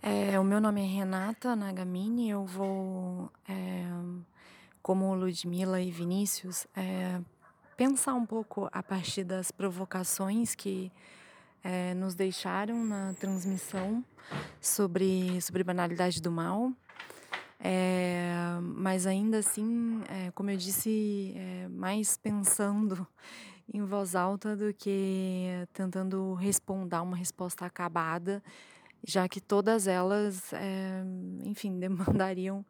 [0.00, 3.84] É, o meu nome é Renata Nagamini, eu vou, é,
[4.80, 7.20] como Ludmila e Vinícius, é,
[7.76, 10.92] pensar um pouco a partir das provocações que
[11.64, 14.04] é, nos deixaram na transmissão
[14.60, 16.72] sobre, sobre banalidade do mal.
[17.58, 18.30] É,
[18.62, 23.04] mas ainda assim, é, como eu disse, é, mais pensando
[23.74, 28.40] em voz alta do que tentando responder uma resposta acabada
[29.06, 31.02] já que todas elas, é,
[31.44, 32.64] enfim, demandariam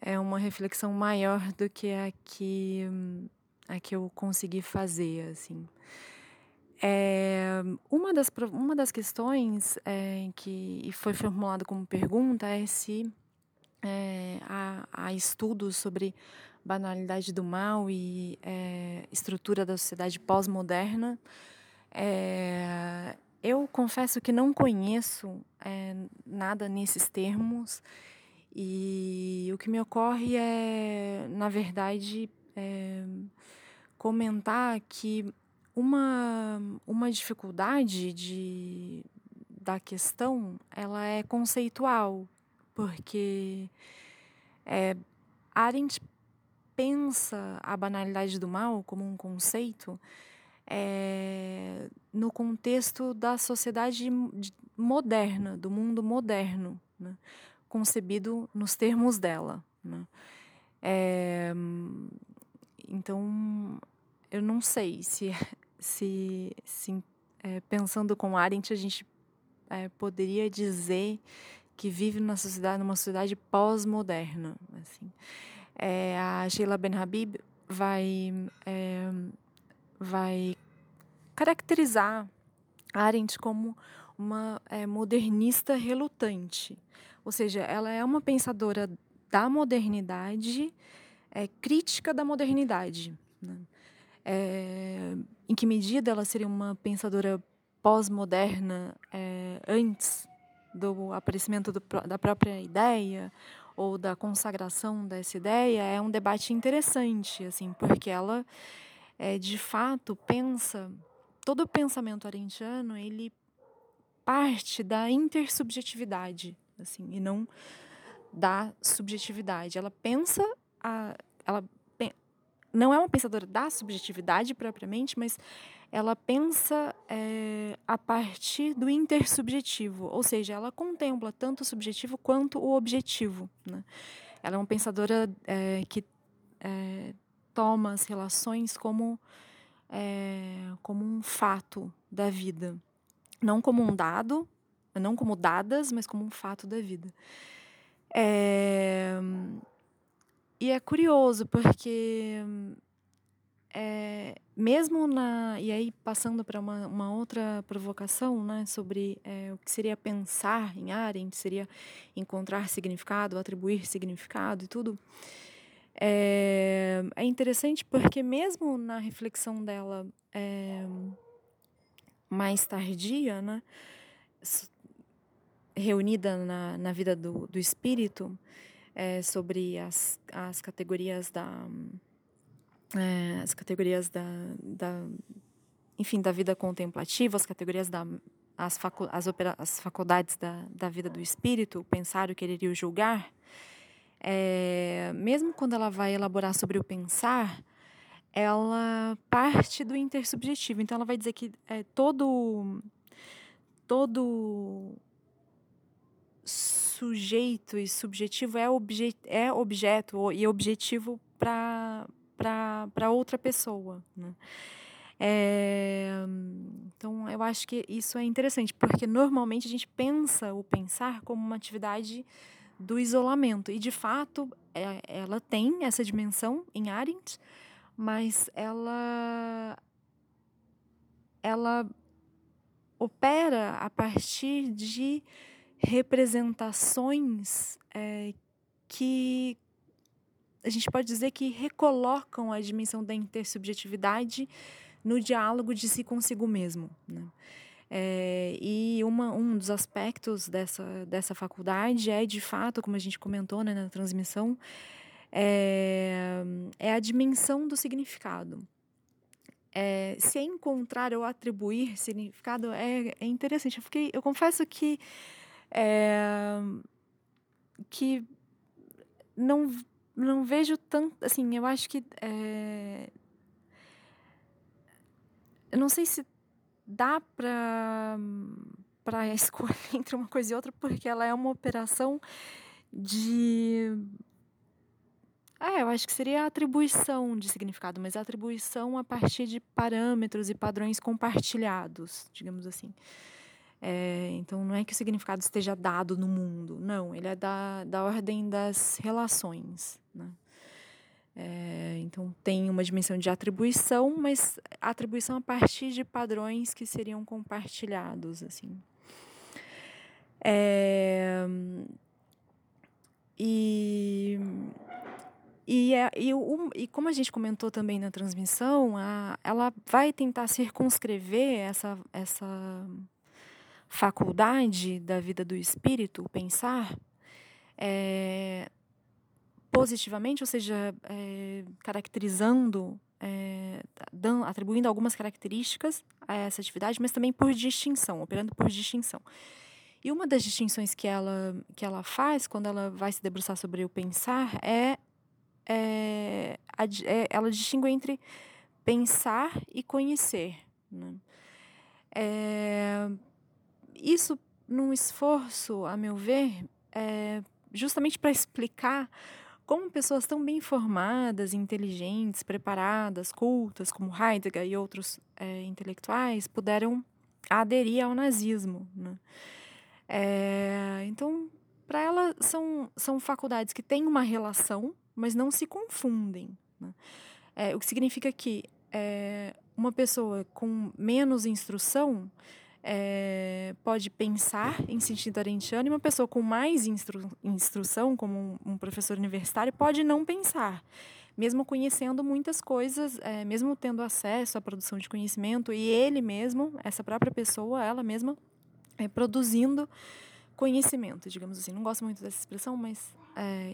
[0.00, 2.88] é, uma reflexão maior do que a que,
[3.68, 5.66] a que eu consegui fazer, assim.
[6.80, 7.60] É,
[7.90, 13.12] uma, das, uma das questões é, que foi formulada como pergunta é se
[13.82, 16.14] é, há, há, estudos sobre
[16.64, 18.38] banalidade do mal e
[19.10, 21.18] estrutura da sociedade pós-moderna.
[23.42, 25.94] Eu confesso que não conheço é,
[26.26, 27.82] nada nesses termos.
[28.54, 33.04] E o que me ocorre é, na verdade, é,
[33.96, 35.32] comentar que
[35.74, 39.04] uma, uma dificuldade de,
[39.48, 42.26] da questão ela é conceitual,
[42.74, 43.70] porque
[44.66, 44.96] é,
[45.54, 46.00] Arendt
[46.74, 50.00] pensa a banalidade do mal como um conceito
[50.68, 54.10] é, no contexto da sociedade
[54.76, 57.16] moderna, do mundo moderno, né?
[57.68, 59.64] concebido nos termos dela.
[59.82, 60.06] Né?
[60.82, 61.52] É,
[62.86, 63.80] então,
[64.30, 65.30] eu não sei se,
[65.78, 67.02] se, se
[67.42, 69.06] é, pensando com Arendt, a gente
[69.70, 71.18] é, poderia dizer
[71.76, 74.56] que vive numa sociedade, numa sociedade pós-moderna.
[74.82, 75.12] Assim.
[75.76, 77.36] É, a Sheila Ben Habib
[77.68, 78.32] vai
[78.66, 79.10] é,
[79.98, 80.56] vai
[81.34, 82.28] caracterizar
[82.92, 83.76] Arendt como
[84.16, 86.76] uma é, modernista relutante.
[87.24, 88.90] Ou seja, ela é uma pensadora
[89.30, 90.72] da modernidade,
[91.30, 93.16] é, crítica da modernidade.
[93.40, 93.56] Né?
[94.24, 95.14] É,
[95.48, 97.42] em que medida ela seria uma pensadora
[97.82, 100.26] pós-moderna é, antes
[100.74, 103.32] do aparecimento do, da própria ideia
[103.76, 108.44] ou da consagração dessa ideia é um debate interessante, assim, porque ela
[109.18, 110.90] é, de fato pensa,
[111.44, 113.32] todo o pensamento arentiano, ele
[114.24, 117.48] parte da intersubjetividade, assim, e não
[118.32, 119.78] da subjetividade.
[119.78, 120.42] Ela pensa,
[120.80, 121.64] a, ela
[122.72, 125.38] não é uma pensadora da subjetividade propriamente, mas
[125.90, 132.58] ela pensa é, a partir do intersubjetivo, ou seja, ela contempla tanto o subjetivo quanto
[132.58, 133.48] o objetivo.
[133.64, 133.82] Né?
[134.42, 136.04] Ela é uma pensadora é, que
[136.60, 137.14] é,
[137.58, 139.18] toma as relações como,
[139.90, 142.76] é, como um fato da vida.
[143.42, 144.48] Não como um dado,
[144.94, 147.12] não como dadas, mas como um fato da vida.
[148.14, 149.18] É,
[150.60, 152.44] e é curioso, porque
[153.74, 155.60] é, mesmo na.
[155.60, 160.76] E aí, passando para uma, uma outra provocação né, sobre é, o que seria pensar
[160.76, 161.68] em Arendt, seria
[162.14, 164.96] encontrar significado, atribuir significado e tudo.
[166.00, 170.86] É, é interessante porque, mesmo na reflexão dela é,
[172.30, 173.62] mais tardia, né,
[175.76, 178.38] reunida na, na vida do, do espírito,
[178.94, 181.66] é, sobre as, as categorias da.
[182.96, 184.24] É, as categorias da,
[184.62, 185.04] da.
[185.98, 188.06] Enfim, da vida contemplativa, as categorias da.
[188.56, 189.26] As, facu, as,
[189.56, 193.32] as faculdades da, da vida do espírito, o pensar, o querer e o julgar
[194.20, 197.62] é, mesmo quando ela vai elaborar sobre o pensar,
[198.32, 200.80] ela parte do intersubjetivo.
[200.80, 202.82] Então, ela vai dizer que é, todo,
[203.86, 204.94] todo
[206.44, 212.06] sujeito e subjetivo é, obje, é objeto e objetivo para
[213.10, 214.02] outra pessoa.
[214.16, 214.34] Né?
[215.20, 216.10] É,
[216.96, 221.44] então, eu acho que isso é interessante, porque normalmente a gente pensa o pensar como
[221.44, 222.24] uma atividade
[222.78, 223.70] do isolamento.
[223.70, 227.38] E, de fato, é, ela tem essa dimensão em Arendt,
[227.96, 229.76] mas ela,
[231.42, 231.88] ela
[232.98, 235.22] opera a partir de
[235.78, 238.34] representações é,
[238.86, 239.56] que
[240.64, 244.48] a gente pode dizer que recolocam a dimensão da intersubjetividade
[245.04, 246.90] no diálogo de si consigo mesmo.
[247.06, 247.22] Né?
[247.90, 253.18] É, e uma, um dos aspectos dessa, dessa faculdade é, de fato, como a gente
[253.18, 254.58] comentou né, na transmissão,
[255.32, 256.42] é,
[256.78, 258.58] é a dimensão do significado.
[259.74, 263.78] É, se encontrar ou atribuir significado é, é interessante.
[263.78, 264.98] Eu, fiquei, eu confesso que
[267.90, 268.24] que
[269.36, 269.70] não,
[270.16, 271.22] não vejo tanto.
[271.22, 272.02] Assim, eu acho que.
[275.70, 276.26] Eu não sei se
[276.88, 278.18] dá para
[279.04, 282.20] para escolher entre uma coisa e outra, porque ela é uma operação
[282.92, 283.96] de.
[285.60, 289.58] É, eu acho que seria a atribuição de significado, mas a atribuição a partir de
[289.58, 292.94] parâmetros e padrões compartilhados, digamos assim.
[293.80, 297.84] É, então, não é que o significado esteja dado no mundo, não, ele é da,
[297.84, 299.98] da ordem das relações.
[300.14, 300.28] Né?
[301.40, 307.24] É, então, tem uma dimensão de atribuição, mas atribuição a partir de padrões que seriam
[307.24, 308.42] compartilhados.
[308.42, 308.76] assim.
[310.44, 311.46] É,
[313.38, 314.40] e,
[315.64, 320.12] e, é, e, o, e como a gente comentou também na transmissão, a, ela vai
[320.12, 322.84] tentar circunscrever essa, essa
[323.88, 326.96] faculdade da vida do espírito, o pensar,
[327.76, 328.68] é,
[329.70, 333.82] positivamente, ou seja, é, caracterizando, é,
[334.12, 339.20] dando, atribuindo algumas características a essa atividade, mas também por distinção, operando por distinção.
[340.02, 343.84] E uma das distinções que ela, que ela faz quando ela vai se debruçar sobre
[343.84, 344.96] o pensar é,
[345.68, 348.20] é, a, é ela distingue entre
[348.84, 350.56] pensar e conhecer.
[350.90, 351.14] Né?
[352.14, 353.10] É,
[353.94, 354.38] isso
[354.68, 357.42] num esforço, a meu ver, é
[357.72, 359.10] justamente para explicar
[359.68, 367.04] como pessoas tão bem formadas, inteligentes, preparadas, cultas, como Heidegger e outros é, intelectuais, puderam
[367.50, 368.88] aderir ao nazismo.
[368.96, 369.14] Né?
[370.08, 371.50] É, então,
[371.86, 376.56] para ela, são, são faculdades que têm uma relação, mas não se confundem.
[376.80, 376.94] Né?
[377.54, 378.64] É, o que significa que
[379.76, 382.30] uma pessoa com menos instrução
[382.90, 388.72] é, pode pensar em sentido arentiano e uma pessoa com mais instru instrução, como um,
[388.72, 390.82] um, professor universitário, pode não pensar,
[391.36, 396.72] mesmo conhecendo muitas coisas, é, mesmo tendo acesso à produção de conhecimento e ele mesmo,
[396.82, 398.34] essa própria pessoa, ela mesma,
[398.96, 399.86] é, produzindo
[400.56, 401.72] conhecimento, digamos assim.
[401.72, 403.14] Não gosto muito dessa expressão, mas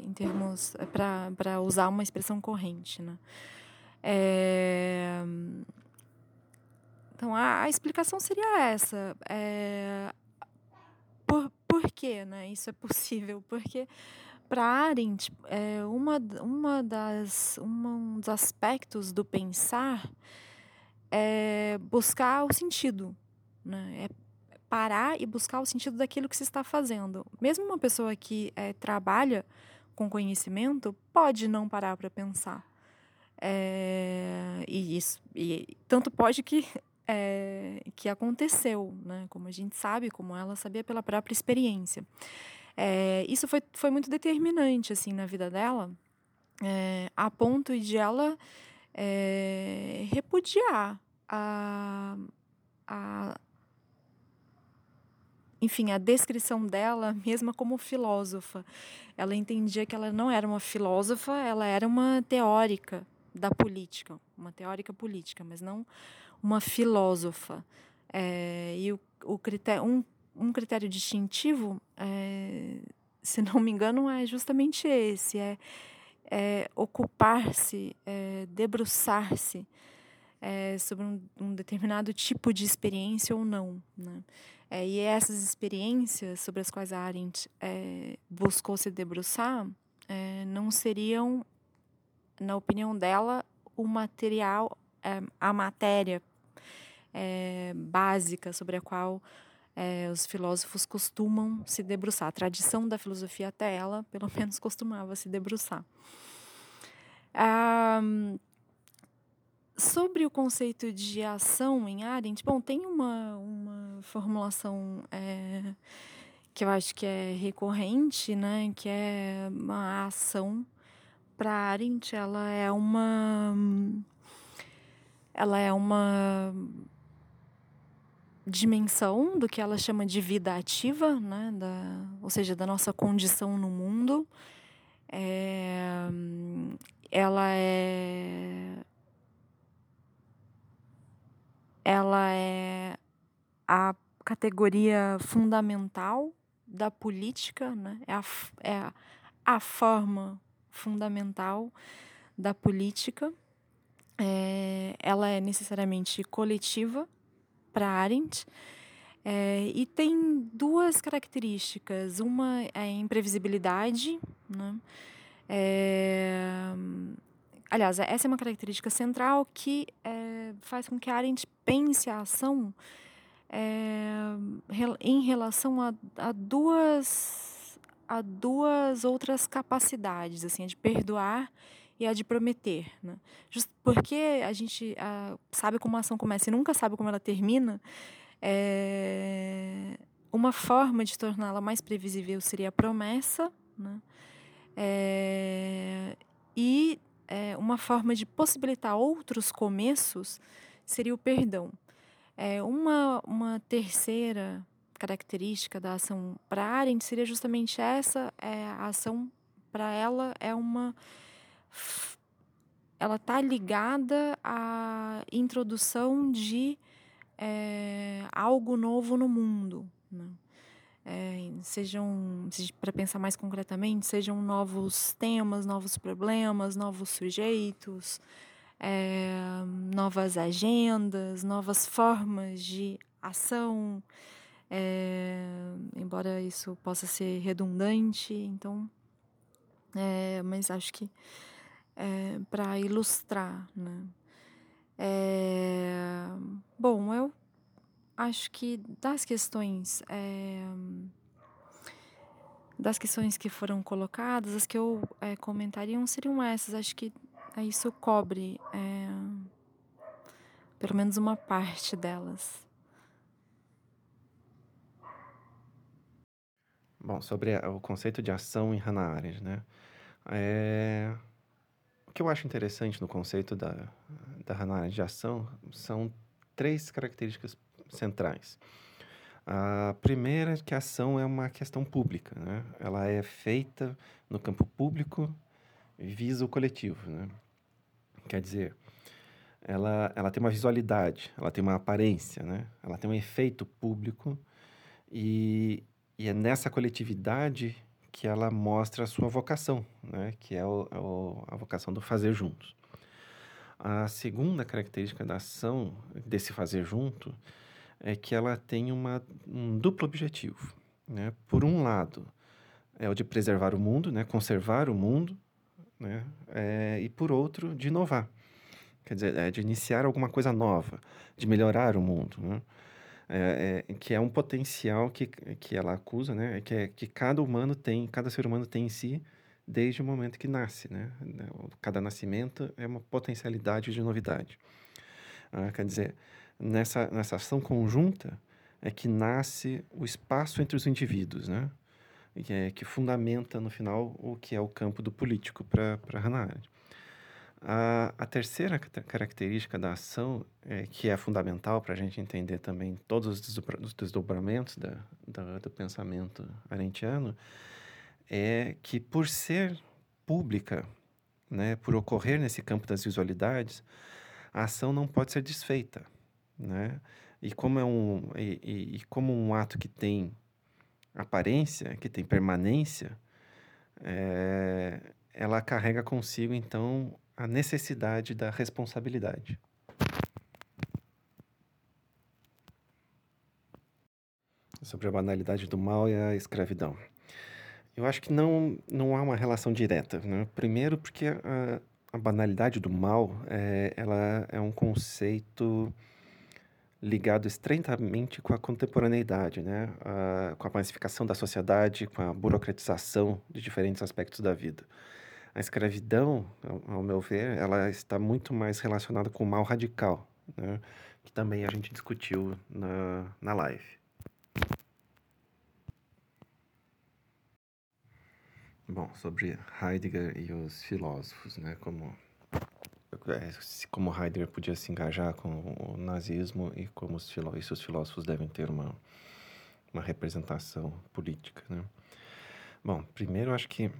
[0.02, 3.16] em termos para usar uma expressão corrente, né?
[4.02, 5.24] É,
[7.24, 9.16] então, a, a explicação seria essa.
[9.26, 10.12] É,
[11.26, 13.42] por, por que né, isso é possível?
[13.48, 13.88] Porque,
[14.46, 20.06] para Arendt, é, uma, uma das, uma, um dos aspectos do pensar
[21.10, 23.16] é buscar o sentido.
[23.64, 24.04] Né?
[24.04, 24.08] É
[24.68, 27.24] parar e buscar o sentido daquilo que se está fazendo.
[27.40, 29.46] Mesmo uma pessoa que é, trabalha
[29.94, 32.62] com conhecimento pode não parar para pensar.
[33.40, 36.66] É, e isso e tanto pode que
[37.06, 39.26] é, que aconteceu, né?
[39.28, 42.04] Como a gente sabe, como ela sabia pela própria experiência.
[42.76, 45.92] É, isso foi, foi muito determinante assim na vida dela,
[46.62, 48.36] é, a ponto de ela
[50.12, 52.16] repudiar a,
[52.86, 53.36] a
[55.64, 58.64] enfim, a descrição dela, mesma como filósofa.
[59.16, 64.52] Ela entendia que ela não era uma filósofa, ela era uma teórica da política, uma
[64.52, 65.84] teórica política, mas não
[66.44, 67.64] uma filósofa.
[68.12, 70.04] É, e o, o critério, um,
[70.36, 72.80] um critério distintivo, é,
[73.22, 75.56] se não me engano, é justamente esse: é,
[76.30, 79.66] é ocupar-se, é, debruçar-se
[80.40, 83.82] é, sobre um, um, determinado tipo de experiência ou não.
[83.96, 84.22] Né?
[84.70, 87.48] É, e essas experiências sobre as quais a Arendt
[88.28, 89.66] buscou se debruçar
[90.48, 91.44] não seriam,
[92.40, 93.44] na opinião dela,
[93.76, 94.76] o material,
[95.40, 96.20] a matéria
[97.14, 99.22] é, básica sobre a qual
[99.76, 102.28] é, os filósofos costumam se debruçar.
[102.28, 105.84] A tradição da filosofia até ela, pelo menos, costumava se debruçar.
[107.32, 108.00] Ah,
[109.76, 115.74] sobre o conceito de ação em Arendt, bom, tem uma, uma formulação é,
[116.52, 120.64] que eu acho que é recorrente, né, que é uma ação
[121.36, 123.52] para Arendt, ela é uma
[125.34, 126.54] ela é uma
[128.46, 131.50] dimensão do que ela chama de vida ativa, né?
[131.54, 134.26] da, ou seja, da nossa condição no mundo.
[135.08, 136.08] É,
[137.10, 138.78] ela é
[141.84, 142.96] ela é
[143.68, 146.32] a categoria fundamental
[146.66, 148.00] da política, né?
[148.06, 148.24] é, a,
[148.62, 148.92] é
[149.44, 151.70] a, forma fundamental
[152.36, 153.32] da política.
[154.16, 157.06] É, ela é necessariamente coletiva,
[157.74, 158.46] para Arendt,
[159.26, 162.20] É, e tem duas características.
[162.20, 164.76] Uma é a imprevisibilidade, né?
[165.48, 166.74] É,
[167.70, 172.72] aliás, essa é uma característica central que é, faz com que Arendt pense a ação
[175.00, 181.50] em relação a, a, duas, a duas outras capacidades, assim, de perdoar
[181.98, 182.86] e a de prometer.
[183.02, 183.16] Né?
[183.50, 187.20] Just porque a gente a, sabe como a ação começa e nunca sabe como ela
[187.20, 187.80] termina,
[188.40, 189.96] é,
[190.32, 194.00] uma forma de torná-la mais previsível seria a promessa, né?
[194.76, 196.16] É,
[196.56, 196.98] e
[197.28, 200.40] é, uma forma de possibilitar outros começos
[200.84, 201.70] seria o perdão.
[202.36, 209.30] É, uma, uma terceira característica da ação para Arendt seria justamente essa: é, a ação
[209.70, 210.94] para ela é uma.
[212.98, 216.78] Ela está ligada à introdução de
[217.36, 219.90] é, algo novo no mundo.
[220.10, 220.26] Né?
[221.04, 222.48] É, sejam,
[222.80, 228.20] para pensar mais concretamente, sejam novos temas, novos problemas, novos sujeitos,
[228.80, 229.34] é,
[229.94, 234.02] novas agendas, novas formas de ação,
[234.70, 235.46] é,
[235.96, 238.88] embora isso possa ser redundante, então,
[239.94, 241.10] é, mas acho que
[241.96, 244.02] é, para ilustrar, né?
[244.98, 246.26] É,
[246.78, 247.32] bom, eu
[248.16, 250.64] acho que das questões é,
[252.78, 256.74] das questões que foram colocadas, as que eu é, comentaria seriam essas.
[256.74, 257.12] Acho que
[257.58, 259.08] isso cobre é,
[260.78, 262.62] pelo menos uma parte delas.
[266.98, 269.62] Bom, sobre o conceito de ação em Hannah Arendt, né?
[270.26, 271.14] É,
[272.14, 273.88] que eu acho interessante no conceito da,
[274.46, 276.10] da análise de ação são
[276.54, 277.56] três características
[277.88, 278.56] centrais.
[279.44, 282.64] A primeira é que a ação é uma questão pública, né?
[282.78, 283.98] Ela é feita
[284.30, 285.34] no campo público
[285.98, 287.28] visa o coletivo, né?
[288.26, 288.74] Quer dizer,
[289.60, 292.66] ela, ela tem uma visualidade, ela tem uma aparência, né?
[292.82, 294.38] Ela tem um efeito público
[295.10, 295.82] e,
[296.18, 297.76] e é nessa coletividade
[298.14, 300.32] que ela mostra a sua vocação, né?
[300.38, 302.76] que é o, o, a vocação do fazer juntos.
[303.76, 305.92] A segunda característica da ação,
[306.24, 307.34] desse fazer junto,
[307.98, 310.72] é que ela tem uma, um duplo objetivo.
[311.08, 311.32] Né?
[311.48, 312.24] Por um lado,
[313.00, 314.22] é o de preservar o mundo, né?
[314.22, 315.36] conservar o mundo,
[315.98, 316.24] né?
[316.48, 318.28] É, e por outro, de inovar.
[319.04, 321.00] Quer dizer, é de iniciar alguma coisa nova,
[321.36, 322.36] de melhorar o mundo.
[322.38, 322.62] Né?
[323.28, 326.60] É, é, que é um potencial que, que ela acusa, né?
[326.60, 329.22] Que é que cada humano tem, cada ser humano tem em si
[329.66, 331.10] desde o momento que nasce, né?
[331.80, 334.58] Cada nascimento é uma potencialidade de novidade.
[335.50, 336.14] Ah, quer dizer,
[336.58, 338.38] nessa, nessa ação conjunta
[338.82, 341.70] é que nasce o espaço entre os indivíduos, né?
[342.44, 346.42] Que, é, que fundamenta, no final, o que é o campo do político para Hannah
[346.42, 346.68] Arendt.
[347.66, 353.00] A, a terceira característica da ação, é, que é fundamental para a gente entender também
[353.08, 357.34] todos os desdobramentos da, da, do pensamento arentiano,
[358.30, 359.78] é que por ser
[360.26, 360.86] pública,
[361.50, 363.82] né, por ocorrer nesse campo das visualidades,
[364.52, 366.04] a ação não pode ser desfeita,
[366.58, 367.00] né?
[367.40, 370.32] E como é um e, e, como um ato que tem
[371.14, 373.18] aparência, que tem permanência,
[374.02, 375.00] é,
[375.32, 379.58] ela carrega consigo então a necessidade da responsabilidade.
[384.82, 386.96] Sobre a banalidade do mal e a escravidão.
[387.96, 390.20] Eu acho que não, não há uma relação direta.
[390.20, 390.46] Né?
[390.54, 391.80] Primeiro, porque a,
[392.12, 395.92] a banalidade do mal é, ela é um conceito
[397.04, 399.90] ligado estreitamente com a contemporaneidade, né?
[400.00, 404.84] A, com a pacificação da sociedade, com a burocratização de diferentes aspectos da vida.
[405.54, 406.50] A escravidão,
[406.88, 410.80] ao, meu ver, ela está muito mais relacionada com o mal radical, né?
[411.22, 413.84] que também a gente discutiu na, na live.
[418.88, 421.76] Bom, sobre Heidegger e os filósofos, né?
[421.80, 422.14] Como,
[423.28, 423.50] é,
[423.90, 428.48] como Heidegger podia se engajar com o nazismo e como os, filó os filósofos devem
[428.48, 428.94] ter uma,
[429.92, 431.82] uma representação política, né?
[432.84, 433.90] Bom, primeiro acho que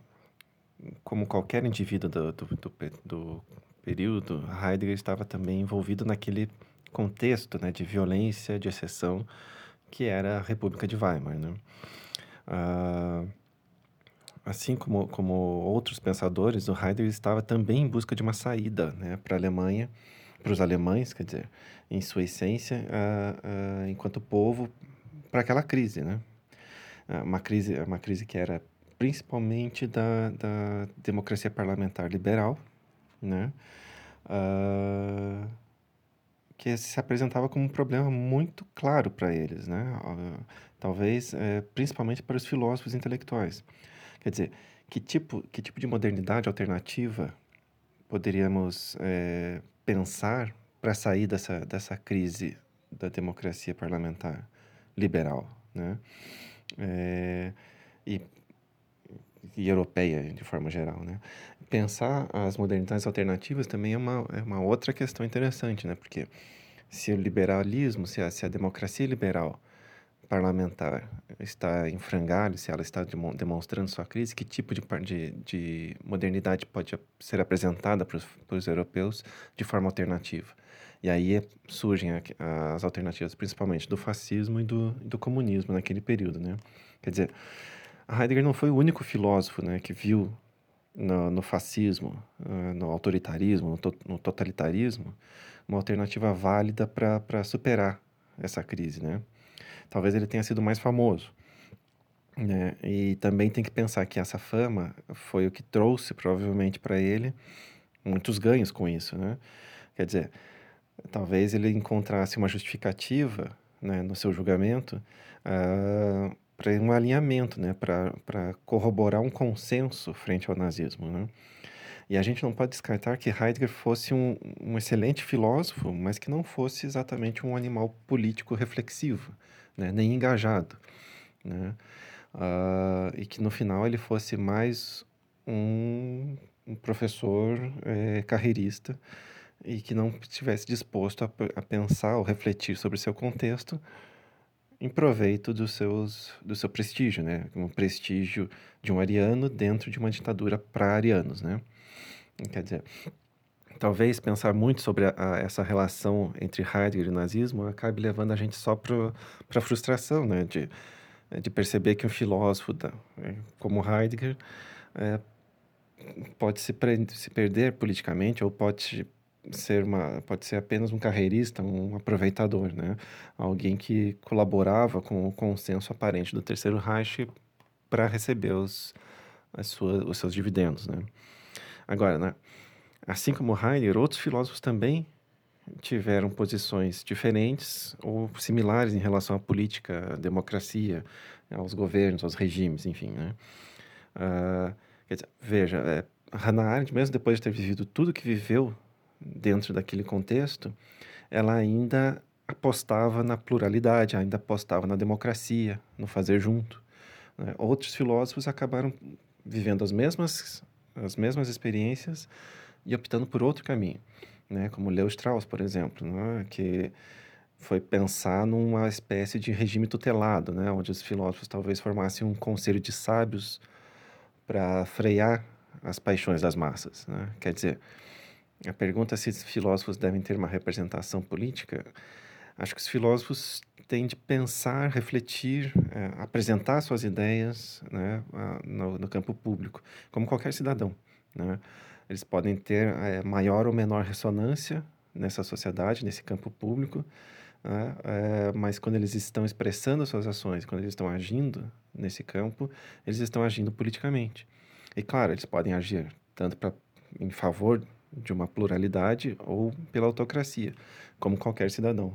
[1.03, 2.73] como qualquer indivíduo do, do, do,
[3.05, 3.45] do
[3.83, 6.49] período, Heidegger estava também envolvido naquele
[6.93, 9.27] contexto né, de violência, de exceção,
[9.91, 11.37] que era a República de Weimar.
[11.37, 11.55] Né?
[12.47, 13.25] Ah,
[14.45, 19.19] assim como, como outros pensadores, o Heidegger estava também em busca de uma saída né,
[19.23, 19.91] para a Alemanha,
[20.43, 21.49] para os alemães, quer dizer,
[21.91, 24.69] em sua essência, ah, ah, enquanto povo,
[25.31, 26.21] para aquela crise, né?
[27.23, 28.63] Uma crise, uma crise que era
[29.05, 32.59] principalmente da, da democracia parlamentar liberal,
[33.21, 33.53] né?
[34.25, 35.47] Uh,
[36.57, 40.01] que se apresentava como um problema muito claro para eles, né?
[40.03, 40.43] Uh,
[40.81, 43.63] talvez, é, principalmente para os filósofos intelectuais.
[44.21, 44.53] Quer dizer,
[44.89, 47.35] que tipo, que tipo de modernidade alternativa
[48.09, 52.57] poderíamos é, pensar para sair dessa, dessa crise
[52.91, 54.49] da democracia parlamentar
[54.97, 55.99] liberal, né?
[56.79, 57.53] É,
[58.07, 58.23] e,
[59.57, 61.21] e europeia, de forma geral, né?
[61.71, 65.95] Pensar as modernidades alternativas também é uma, é uma outra questão interessante, né?
[65.95, 66.27] Porque
[66.89, 69.61] se o liberalismo, se a, se a democracia liberal
[70.29, 71.09] parlamentar
[71.39, 73.05] está em frangalhos, se ela está
[73.37, 78.19] demonstrando sua crise, que tipo de, de, de modernidade pode ser apresentada para
[78.51, 79.25] os europeus
[79.57, 80.53] de forma alternativa?
[81.03, 82.11] E aí surgem
[82.73, 86.57] as alternativas, principalmente do fascismo e do, do comunismo naquele período, né?
[87.03, 87.31] Quer dizer,
[88.09, 90.33] Heidegger não foi o único filósofo né, que viu
[90.95, 95.15] no, no fascismo, uh, no autoritarismo, no, to, no, totalitarismo,
[95.67, 98.01] uma alternativa válida para superar
[98.39, 99.21] essa crise, né?
[99.89, 101.33] Talvez ele tenha sido mais famoso,
[102.37, 102.77] né?
[102.83, 107.33] E também tem que pensar que essa fama foi o que trouxe, provavelmente, para ele
[108.05, 109.39] muitos ganhos com isso, né?
[109.97, 110.31] Quer dizer,
[111.11, 115.01] talvez ele encontrasse uma justificativa né, no seu julgamento
[115.45, 121.11] uh, para um alinhamento, né, para corroborar um consenso frente ao nazismo.
[121.11, 121.29] Né?
[122.09, 126.31] E a gente não pode descartar que Heidegger fosse um, um excelente filósofo, mas que
[126.31, 129.35] não fosse exatamente um animal político reflexivo,
[129.77, 130.77] né, nem engajado.
[131.45, 131.75] Né?
[132.35, 135.05] Uh, e que no final ele fosse mais
[135.47, 138.99] um, um professor é, carreirista
[139.65, 143.81] e que não estivesse disposto a, a pensar ou refletir sobre seu contexto
[144.81, 147.47] em proveito dos seus, do seu prestígio, né?
[147.55, 148.49] Um prestígio
[148.83, 151.61] de um ariano dentro de uma ditadura para arianos, né?
[152.51, 152.85] Quer dizer,
[153.79, 158.37] talvez pensar muito sobre a, a, essa relação entre Heidegger e nazismo acabe levando a
[158.37, 159.13] gente só para
[159.55, 160.45] a frustração, né?
[160.45, 160.69] De,
[161.41, 164.37] de perceber que um filósofo da, é, como Heidegger
[164.95, 165.21] é,
[166.39, 166.75] pode se,
[167.15, 169.07] se perder politicamente ou pode
[169.51, 172.97] ser uma pode ser apenas um carreirista, um aproveitador, né?
[173.37, 177.29] Alguém que colaborava com o consenso aparente do Terceiro Reich
[177.91, 178.95] para receber os
[179.53, 180.99] as suas, os seus dividendos, né?
[181.87, 182.35] Agora, né?
[183.07, 185.07] Assim como Heidegger, outros filósofos também
[185.81, 191.05] tiveram posições diferentes ou similares em relação à política, à democracia,
[191.51, 193.35] aos governos, aos regimes, enfim, né?
[194.17, 194.75] Uh,
[195.09, 198.75] dizer, veja, é, Hannah Arendt, mesmo depois de ter vivido tudo que viveu
[199.25, 200.73] dentro daquele contexto,
[201.31, 206.83] ela ainda apostava na pluralidade, ainda apostava na democracia, no fazer junto.
[207.39, 207.55] Né?
[207.59, 208.93] Outros filósofos acabaram
[209.45, 210.63] vivendo as mesmas,
[210.95, 212.29] as mesmas experiências
[212.85, 214.01] e optando por outro caminho,
[214.49, 214.69] né?
[214.69, 216.47] como Leo Strauss, por exemplo, né?
[216.51, 216.93] que
[217.57, 220.71] foi pensar numa espécie de regime tutelado, né?
[220.71, 223.61] onde os filósofos talvez formassem um conselho de sábios
[224.47, 225.43] para frear
[225.83, 227.07] as paixões das massas.
[227.07, 227.31] Né?
[227.41, 227.81] Quer dizer,
[228.67, 231.85] a pergunta é se os filósofos devem ter uma representação política,
[232.57, 238.23] acho que os filósofos têm de pensar, refletir, é, apresentar suas ideias né,
[238.65, 240.95] no, no, campo público, como qualquer cidadão.
[241.35, 241.59] Né?
[242.09, 247.05] Eles podem ter é, maior ou menor ressonância nessa sociedade, nesse campo público,
[247.63, 247.95] né?
[248.05, 252.71] é, mas quando eles estão expressando suas ações, quando eles estão agindo nesse campo,
[253.07, 254.47] eles estão agindo politicamente.
[254.97, 256.73] E claro, eles podem agir tanto pra,
[257.21, 257.83] em favor
[258.17, 260.75] de uma pluralidade ou pela autocracia,
[261.19, 262.13] como qualquer cidadão.